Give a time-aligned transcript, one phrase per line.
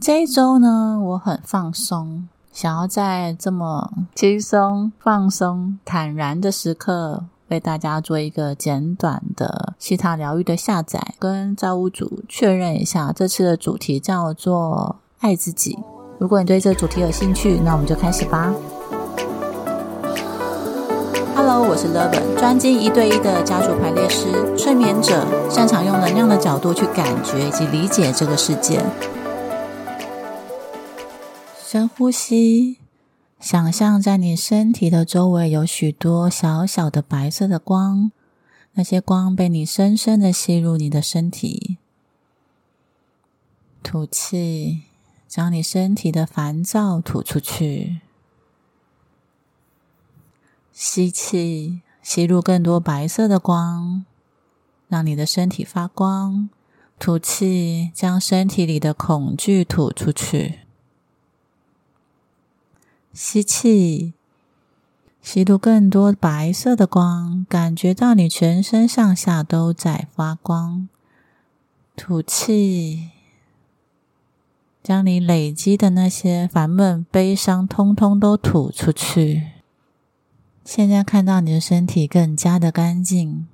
[0.00, 15.78] 这一周呢，我很放松，想要在这么轻松、放松、坦然的时刻，为大家做一个简短的西塔疗愈的下载，跟造物主确认一下，这次的主题叫做爱自己。
[16.18, 18.50] 如果你对这个主题有兴趣，那我们就开始吧。
[21.36, 28.82] Hello，我是 Levin，专精一对一的家族排列师、催眠者，擅长用能量的角度去感觉以及理解这个世界。
[31.72, 32.78] 深呼吸，
[33.38, 38.10] 想象在你身体的周围有许多小小的白色的光，
[38.72, 41.78] 那些光被你深深的吸入你的身体。
[43.84, 44.82] 吐气，
[45.28, 48.00] 将你身体的烦躁吐出去。
[50.72, 54.04] 吸气，吸入更多白色的光，
[54.88, 56.50] 让你的身体发光。
[56.98, 60.69] 吐气，将身体里的恐惧吐出去。
[63.12, 64.14] 吸气，
[65.20, 70.88] 吸入更多白色的光，感觉到你全身上下都在发光。
[71.96, 73.10] 吐气，
[74.82, 79.48] 将你累积的那些烦闷、悲伤，通通都吐出去。
[80.64, 83.46] 现在看到你的身体更加的干净，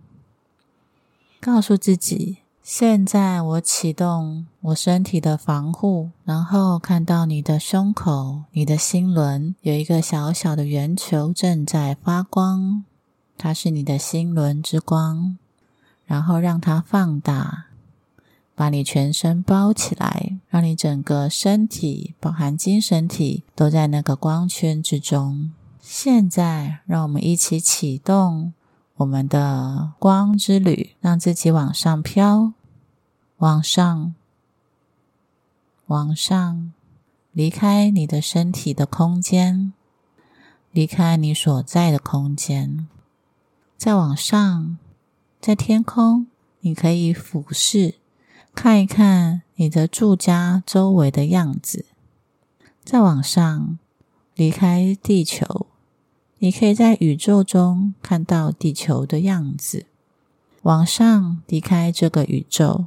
[1.41, 2.39] 告诉自己。
[2.69, 12.83] 现在我启动我身体的防护，然后看到你的胸口、你的心轮有一个小小的圆球正在发光，
[13.39, 15.39] 它是你的心轮之光。
[16.07, 17.67] 然后让它放大，
[18.57, 25.53] 把你全身包起来，让你整个身体，包含精神体，都在那个光圈之中。
[25.81, 28.53] 现在，让我们一起启动。
[28.97, 32.55] 我们的光之旅，让自己往上飘，
[33.37, 34.15] 往上，
[35.87, 36.73] 往上，
[37.33, 39.75] 离开你的身体的空间，
[40.71, 42.89] 离开你所在的空间，
[43.77, 44.79] 再往上，
[45.43, 46.27] 在天空，
[46.61, 47.97] 你可以俯视，
[48.55, 51.85] 看一看你的住家周围的样子。
[52.83, 53.79] 再往上，
[54.35, 55.66] 离开地球。
[56.39, 59.87] 你可以在宇宙中看到地球的样子，
[60.63, 62.87] 往上离开这个宇宙，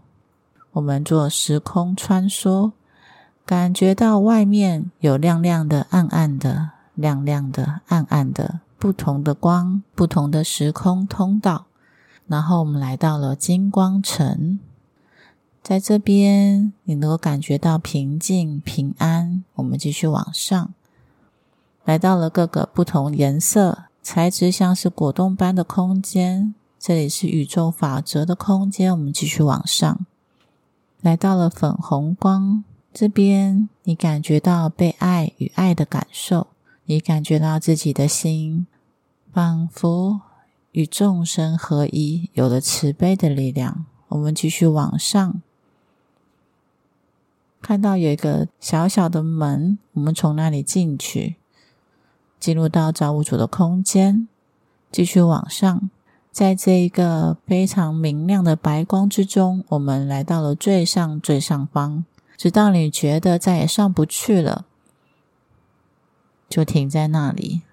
[0.73, 2.73] 我们做时空穿梭，
[3.45, 11.65] 感觉到外面有亮亮的、暗暗的、亮亮的、暗暗的不同的光，不同的时空通道。
[12.27, 14.59] 然后我们来到了金光城，
[15.63, 19.43] 在这边你能够感觉到平静、平安。
[19.55, 20.71] 我们继续往上。
[21.89, 28.91] 来到了各个不同颜色、材质像是果冻般的空间，这里是宇宙法则的空间。
[28.91, 30.05] 我们继续往上，
[31.01, 32.63] 来到了粉红光
[32.93, 36.45] 这边，你感觉到被爱与爱的感受，
[36.85, 38.67] 你感觉到自己的心
[39.33, 40.21] 仿佛
[40.73, 43.87] 与众生合一，有了慈悲的力量。
[44.09, 45.41] 我们继续往上，
[47.59, 51.37] 看到有一个小小的门，我们从那里进去。
[52.39, 54.27] 进入到造物主的空间，
[54.91, 55.89] 继续往上，
[56.31, 62.05] 在这一个非常明亮的白光之中，我们来到了最上最上方。
[62.37, 64.65] 直到你觉得再也上不去了，
[66.47, 67.63] 就停在那里。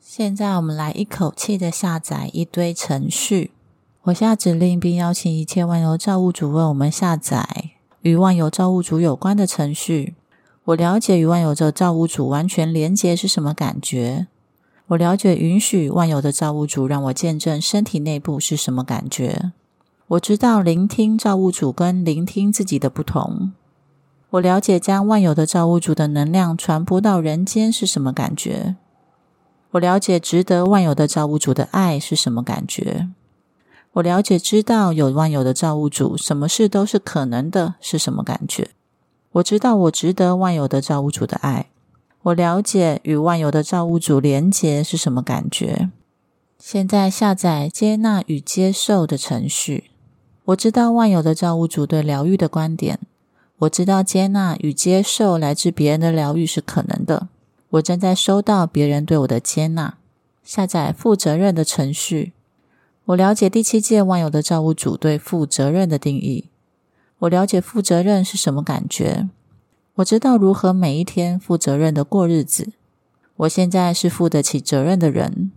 [0.00, 3.50] 现在我们来一口气的下载一堆程序，
[4.04, 10.14] 我下指令，并邀请一切万有造物主为我们下载与万有造物主有关的程序。
[10.68, 14.26] 我了解与万有的造物主完全连接是什么感觉。
[14.88, 19.52] 我了解允许万有的造物主让我见证身体内部是什么感觉。
[20.08, 23.52] 我知道聆听造物主跟聆听自己的不同。
[24.28, 28.76] 我了解将万有的造物主的能量传播到人间是什么感觉。
[29.70, 33.08] 我了解值得万有的造物主的爱是什么感觉。
[33.92, 38.68] 我了解知道有万有的造物主，什么事都是可能的，是什么感觉。
[39.32, 41.70] 我知道我值得万有的造物主的爱。
[42.22, 45.90] 我了解与万有的造物主连结是什么感觉。
[46.58, 49.90] 现在下载接纳与接受的程序。
[50.46, 52.98] 我知道万有的造物主对疗愈的观点。
[53.60, 57.28] 我知道接纳与接受来自别人的疗愈是可能的。
[57.70, 59.98] 我正在收到别人对我的接纳。
[60.42, 62.32] 下载负责任的程序。
[63.04, 66.48] 我了解第七届万有的造物主对负责任的定义。
[67.20, 69.28] 我了解负责任是什么感觉，
[69.96, 72.72] 我知道如何每一天负责任的过日子。
[73.38, 75.50] 我现在是负得起责任的人。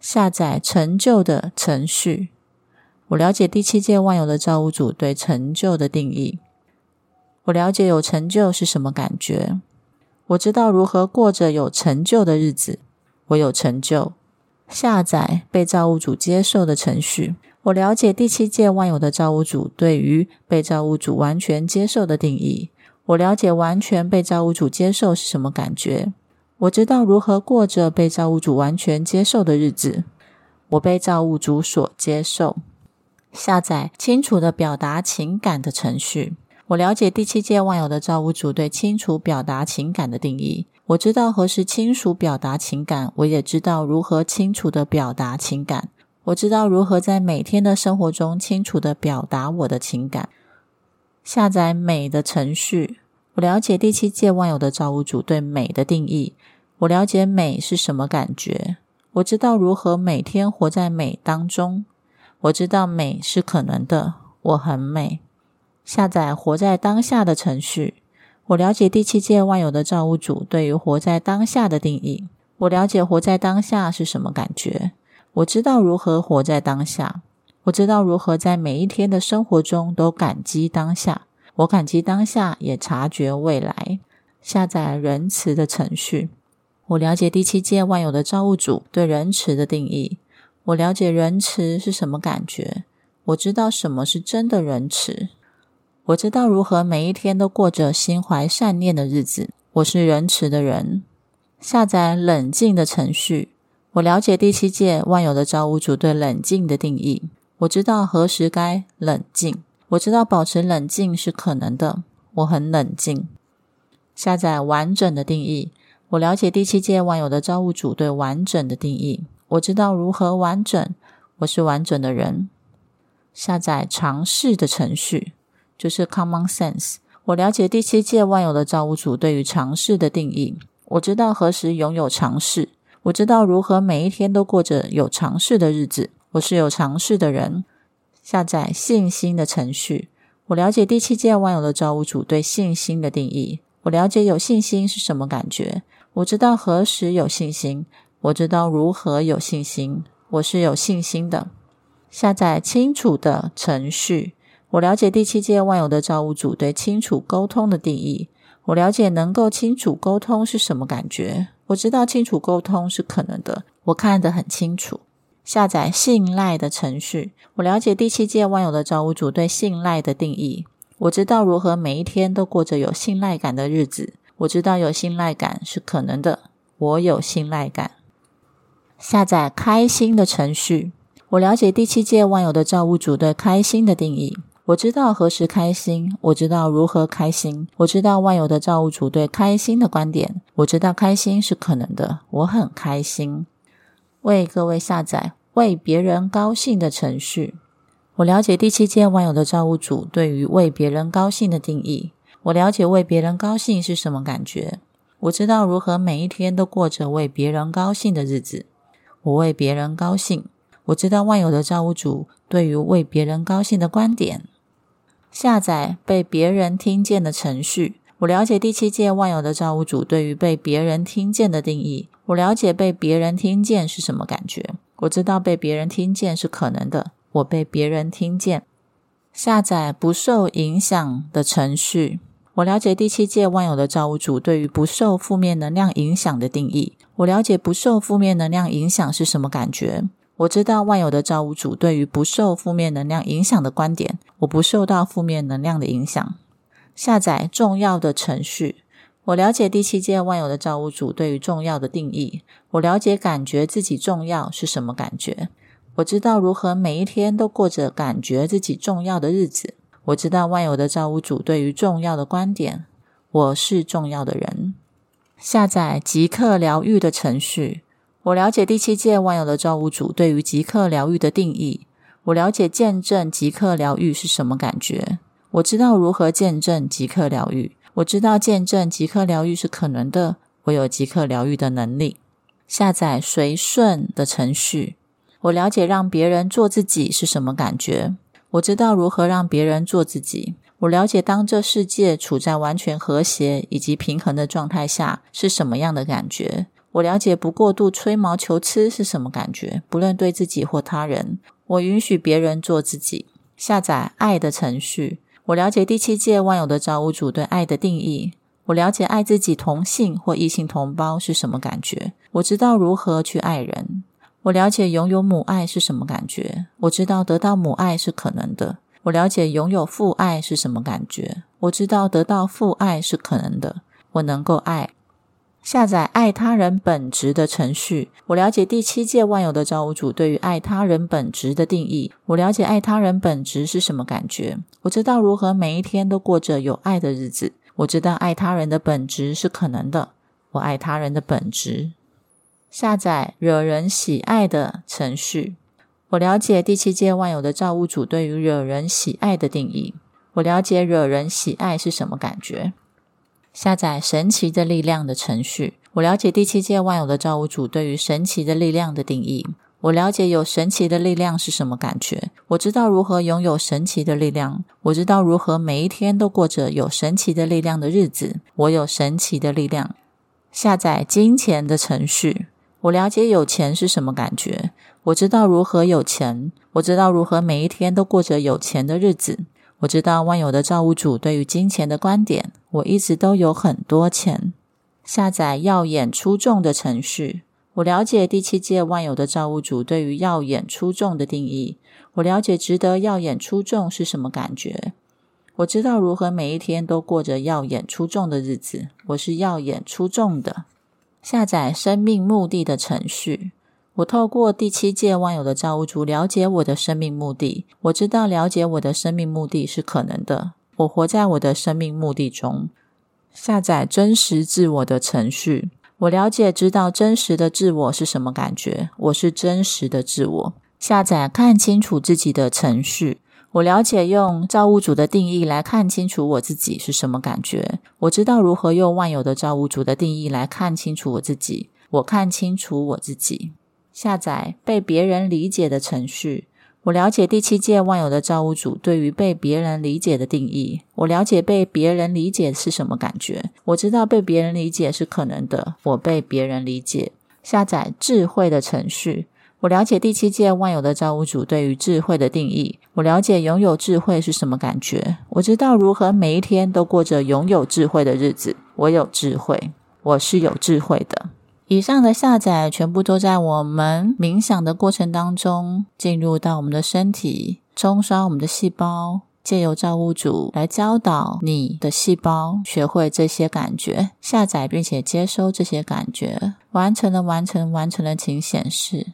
[0.00, 2.28] 下载成就的程序。
[3.08, 6.38] 我了解第七届万有的造物主对成就的定义。
[7.44, 9.60] 我了解有成就是什么感觉。
[10.28, 12.78] 我知道如何过着有成就的日子。
[13.28, 14.12] 我有成就。
[14.68, 17.36] 下载被造物主接受的程序。
[17.66, 22.70] 我了解第七届万有的造物主对于被造物主完全接受的定义。
[23.06, 26.12] 我了解完全被造物主接受是什么感觉。
[26.58, 30.04] 我知道如何过着被造物主完全接受的日子。
[30.70, 32.56] 我被造物主所接受。
[33.32, 36.36] 下载清楚的表达情感的程序。
[36.68, 40.66] 我了解第七届万有的造物主对清楚表达情感的定义。
[40.86, 45.88] 我知道何时清楚表达情感，我也知道如何清楚的表达情感。
[46.26, 50.28] 我知道如何在每天的生活中清楚的表达我的情感。
[51.22, 52.98] 下载美的程序。
[53.34, 56.32] 我了解第七届万有的造物主对美的定义。
[56.78, 58.78] 我了解美是什么感觉。
[59.12, 61.84] 我知道如何每天活在美当中。
[62.40, 64.14] 我知道美是可能的。
[64.42, 65.20] 我很美。
[65.84, 67.94] 下载活在当下的程序。
[68.46, 72.24] 我了解第七届万有的造物主对于活在当下的定义。
[72.58, 74.92] 我了解活在当下是什么感觉。
[75.36, 77.20] 我知道如何活在当下。
[77.64, 81.26] 我知道如何在每一天的生活中都感激当下。
[81.56, 83.98] 我感激当下，也察觉未来。
[84.40, 86.30] 下载仁慈的程序。
[86.86, 90.16] 我了解第七届万有的造物主对仁慈的定义。
[90.64, 92.84] 我了解仁慈是什么感觉。
[93.24, 95.28] 我知道什么是真的仁慈。
[96.06, 99.50] 我知道如何每一天都过着心怀善念的日子。
[99.74, 101.02] 我是仁慈的人。
[101.60, 103.50] 下载冷静的程序。
[103.96, 107.30] 我了解第七届万有的造物主对冷静的定义。
[107.60, 109.62] 我知道何时该冷静。
[109.88, 112.02] 我知道保持冷静是可能的。
[112.34, 113.26] 我很冷静。
[114.14, 115.72] 下载完整的定义。
[116.10, 119.24] 我了解第七届万有的造物主对完整的定义。
[119.48, 120.94] 我知道如何完整。
[121.38, 122.50] 我是完整的人。
[123.32, 125.32] 下载尝试的程序。
[125.78, 126.96] 就是 common sense。
[127.24, 130.58] 我了解第七届万有的造物主对于尝试的定义。
[130.84, 132.75] 我知道何时拥有尝试。
[133.06, 136.10] 我知道如何每一天都过着有尝试的日子。
[136.32, 137.64] 我是有尝试的人。
[138.20, 140.08] 下载信心的程序。
[140.46, 143.60] 我了解第七届万有的造物主对信心的定义。
[143.82, 145.84] 我了解有信心是什么感觉。
[146.14, 147.86] 我知道何时有信心。
[148.22, 150.02] 我知道如何有信心。
[150.30, 151.46] 我是有信心的。
[152.10, 154.34] 下载清楚的程序。
[154.70, 158.28] 我了解第七届万有的造物主对清楚沟通的定义。
[158.64, 161.55] 我了解能够清楚沟通是什么感觉。
[161.68, 163.64] 我知道清楚沟通是可能的。
[163.84, 165.00] 我看得很清楚。
[165.44, 167.32] 下载信赖的程序。
[167.56, 170.64] 我了解第七届万有的造物主对信赖的定义。
[170.98, 174.14] 我知道如何每一天都过着有信赖感的日子。
[174.38, 176.40] 我知道有信赖感是可能的。
[176.78, 177.92] 我有信赖感。
[178.98, 180.92] 下载开心的程序。
[181.30, 184.36] 我了解第七届万有的造物主对开心的定义。
[184.66, 193.46] 我知道何时开心，我知道如何开心，我知道万有的造物主对开心的观点，我知道开心是可能的，我很开心。
[194.22, 197.54] 为各位下载为别人高兴的程序。
[198.16, 202.10] 我了解第七届万有的造物主对于为别人高兴的定义。
[202.42, 204.80] 我了解为别人高兴是什么感觉。
[205.20, 208.66] 我知道如何每一天都过着为别人高兴的日子。
[209.22, 210.44] 我为别人高兴。
[210.86, 214.42] 我知道万有的造物主对于为别人高兴的观点。
[215.38, 218.00] 下载被别人听见的程序。
[218.20, 222.08] 我了解第七届万有的造物主对于被别人听见的定义。
[222.24, 224.70] 我了解被别人听见是什么感觉。
[225.00, 227.10] 我知道被别人听见是可能的。
[227.32, 228.62] 我被别人听见。
[229.34, 232.18] 下载不受影响的程序。
[232.54, 236.96] 我了解第七届万有的造物主对于不受负面能量影响的定义。
[237.16, 240.04] 我了解不受负面能量影响是什么感觉。
[240.38, 246.34] 我知道万有的造物主对于不受负面能量影响的观点，我不受到负面能量的影响。
[246.94, 248.82] 下载重要的程序。
[249.24, 252.42] 我了解第七届万有的造物主对于重要的定义。
[252.72, 255.48] 我了解感觉自己重要是什么感觉。
[255.96, 259.74] 我知道如何每一天都过着感觉自己重要的日子。
[260.04, 262.84] 我知道万有的造物主对于重要的观点。
[263.32, 264.74] 我是重要的人。
[265.36, 267.82] 下载即刻疗愈的程序。
[268.26, 271.86] 我了解第七届万有的造物主对于即刻疗愈的定义。
[272.24, 275.20] 我了解见证即刻疗愈是什么感觉。
[275.52, 277.76] 我知道如何见证即刻疗愈。
[277.94, 280.36] 我知道见证即刻疗愈是可能的。
[280.64, 282.16] 我有即刻疗愈的能力。
[282.66, 284.96] 下载随顺的程序。
[285.42, 288.16] 我了解让别人做自己是什么感觉。
[288.50, 290.56] 我知道如何让别人做自己。
[290.80, 296.66] 我了解当这世界处在完全和谐以及平衡的状态下是什么样的感觉。
[296.96, 301.38] 我了解不过度吹毛求疵是什么感觉，不论对自己或他人。
[301.66, 303.26] 我允许别人做自己。
[303.56, 305.20] 下载爱的程序。
[305.46, 308.32] 我了解第七届万有的造物主对爱的定义。
[308.66, 312.14] 我了解爱自己同性或异性同胞是什么感觉。
[312.32, 314.02] 我知道如何去爱人。
[314.44, 316.66] 我了解拥有母爱是什么感觉。
[316.80, 318.78] 我知道得到母爱是可能的。
[319.02, 321.42] 我了解拥有父爱是什么感觉。
[321.60, 323.82] 我知道得到父爱是可能的。
[324.12, 324.90] 我能够爱。
[325.66, 328.08] 下载爱他人本质的程序。
[328.26, 332.12] 我了解第七届万有的造物主对于爱他人本质的定义。
[332.26, 334.58] 我了解爱他人本质是什么感觉。
[334.82, 337.52] 我知道如何每一天都过着有爱的日子。
[337.74, 340.10] 我知道爱他人的本质是可能的。
[340.52, 341.90] 我爱他人的本质。
[342.70, 345.56] 下载惹人喜爱的程序。
[346.10, 349.94] 我了解第七届万有的造物主对于惹人喜爱的定义。
[350.34, 352.72] 我了解惹人喜爱是什么感觉。
[353.56, 355.78] 下载神奇的力量的程序。
[355.94, 359.46] 我了解第七届万有的造物主对于神奇的力量的定义。
[359.80, 362.24] 我了解有神奇的力量是什么感觉。
[362.48, 364.62] 我知道如何拥有神奇的力量。
[364.82, 368.40] 我知道如何每一天都过着有神奇的力量的日子。
[368.56, 369.94] 我有神奇的力量。
[370.52, 372.48] 下载金钱的程序。
[372.82, 374.72] 我了解有钱是什么感觉。
[375.04, 376.52] 我知道如何有钱。
[376.72, 379.38] 我知道如何每一天都过着有钱的日子。
[379.80, 382.52] 我知道万有的造物主对于金钱的观点。
[382.70, 384.52] 我一直都有很多钱。
[385.04, 387.42] 下载耀眼出众的程序。
[387.74, 391.76] 我了解第七届万有的造物主对于耀眼出众的定义。
[392.14, 394.94] 我了解值得耀眼出众是什么感觉。
[395.56, 398.88] 我知道如何每一天都过着耀眼出众的日子。
[399.08, 400.64] 我是耀眼出众的。
[401.22, 403.52] 下载生命目的的程序。
[403.96, 407.64] 我透过第七届万有的造物主了解我的生命目的。
[407.82, 410.52] 我知道了解我的生命目的是可能的。
[410.76, 412.68] 我活在我的生命目的中。
[413.32, 415.70] 下载真实自我的程序。
[415.98, 418.90] 我了解知道真实的自我是什么感觉。
[418.98, 420.52] 我是真实的自我。
[420.78, 423.22] 下载看清楚自己的程序。
[423.52, 427.78] 我了解用造物主的定义来看清楚我自己是什么感觉。
[428.00, 431.70] 我知道如何用万有的造物主的定义来看清楚我自己。
[431.88, 433.52] 我看清楚我自己。
[433.96, 436.44] 下载被别人理解的程序。
[436.82, 440.82] 我了解第七届万有的造物主对于被别人理解的定义。
[440.96, 443.48] 我了解被别人理解是什么感觉。
[443.64, 445.76] 我知道被别人理解是可能的。
[445.82, 447.12] 我被别人理解。
[447.42, 449.28] 下载智慧的程序。
[449.60, 452.78] 我了解第七届万有的造物主对于智慧的定义。
[452.92, 455.16] 我了解拥有智慧是什么感觉。
[455.30, 458.54] 我知道如何每一天都过着拥有智慧的日子。
[458.74, 459.70] 我有智慧。
[460.02, 461.30] 我是有智慧的。
[461.68, 479.08] 以上的下载全部都在我们冥想的过程当中进入到我们的身体，冲刷我们的细胞，借由造物主来教导你的细胞学会这些感觉，下载并且接收这些感觉，完成了，完成，完成了，请显示。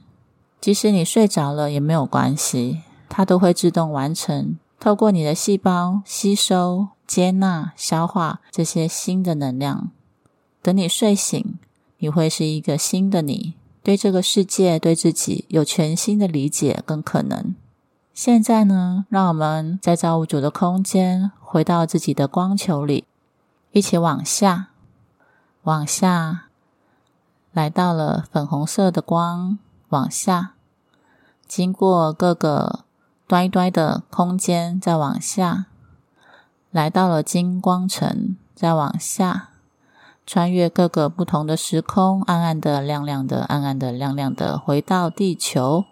[0.60, 9.90] 即使你睡着了也没有关系，它都会自动完成，透过你的细胞吸收、接纳、消化这些新的能量。
[10.60, 11.58] 等你睡醒。
[12.02, 17.54] 你会是一个新的你，对这个世界、对自己有全新的理解跟可能。
[18.12, 23.04] 现在呢，让我们在造物主的空间，回到自己的光球里，
[23.70, 24.70] 一起往下，
[25.62, 26.48] 往下，
[27.52, 30.54] 来到了粉红色的光，往下，
[31.46, 32.80] 经过各个
[33.28, 35.66] 端端的空间，再往下，
[36.72, 39.50] 来到了金光城，再往下。
[40.24, 45.84] 穿越各个不同的时空，暗暗的、亮亮的、暗暗的、亮亮的，回到地球，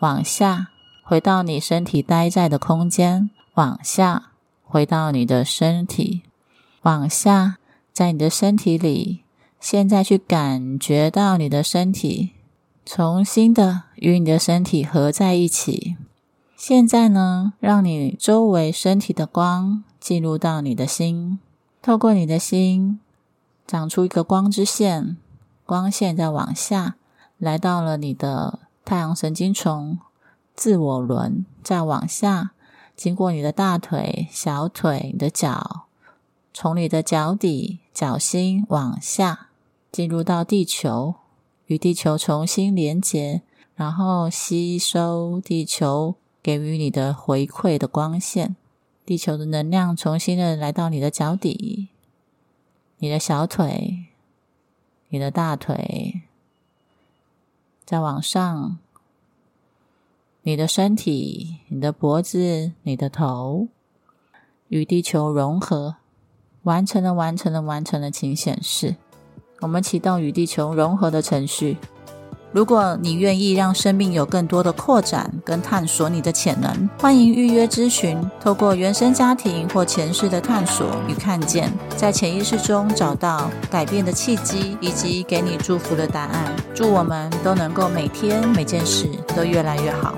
[0.00, 0.68] 往下，
[1.02, 4.30] 回到你身体待在的空间，往下，
[4.62, 6.22] 回到你的身体，
[6.82, 7.56] 往下，
[7.92, 9.22] 在你的身体里，
[9.58, 12.32] 现在去感觉到你的身体，
[12.84, 15.96] 重新的与你的身体合在一起。
[16.56, 21.38] 现在呢，让你周围身体的光进入到你的心，
[21.80, 23.00] 透过你的心。
[23.66, 25.16] 长出一个光之线，
[25.64, 26.96] 光线再往下，
[27.38, 29.98] 来到了你的太阳神经丛、
[30.54, 32.52] 自我轮，再往下，
[32.94, 35.86] 经过你的大腿、小腿、你的脚，
[36.54, 39.48] 从你的脚底、脚心往下，
[39.90, 41.16] 进入到地球，
[41.66, 43.42] 与地球重新连接，
[43.74, 48.54] 然后吸收地球给予你的回馈的光线，
[49.04, 51.88] 地球的能量重新的来到你的脚底。
[52.98, 54.06] 你的小腿，
[55.08, 56.22] 你的大腿，
[57.84, 58.78] 再往上，
[60.42, 63.68] 你的身体，你的脖子，你的头，
[64.68, 65.96] 与地球融合，
[66.62, 68.96] 完成了，完成了，完成了，请显示。
[69.60, 71.76] 我们启动与地球融合的程序。
[72.56, 78.18] 如果你愿意让生命有更多的扩展跟探索你的潜能，欢迎预约咨询。
[78.40, 86.50] 透过原生家庭或前世的探索与看见，在潜意识中找到改变的契机，以及给你祝福的答案。
[86.74, 90.14] 祝我们都能够每天每件事都越来越好。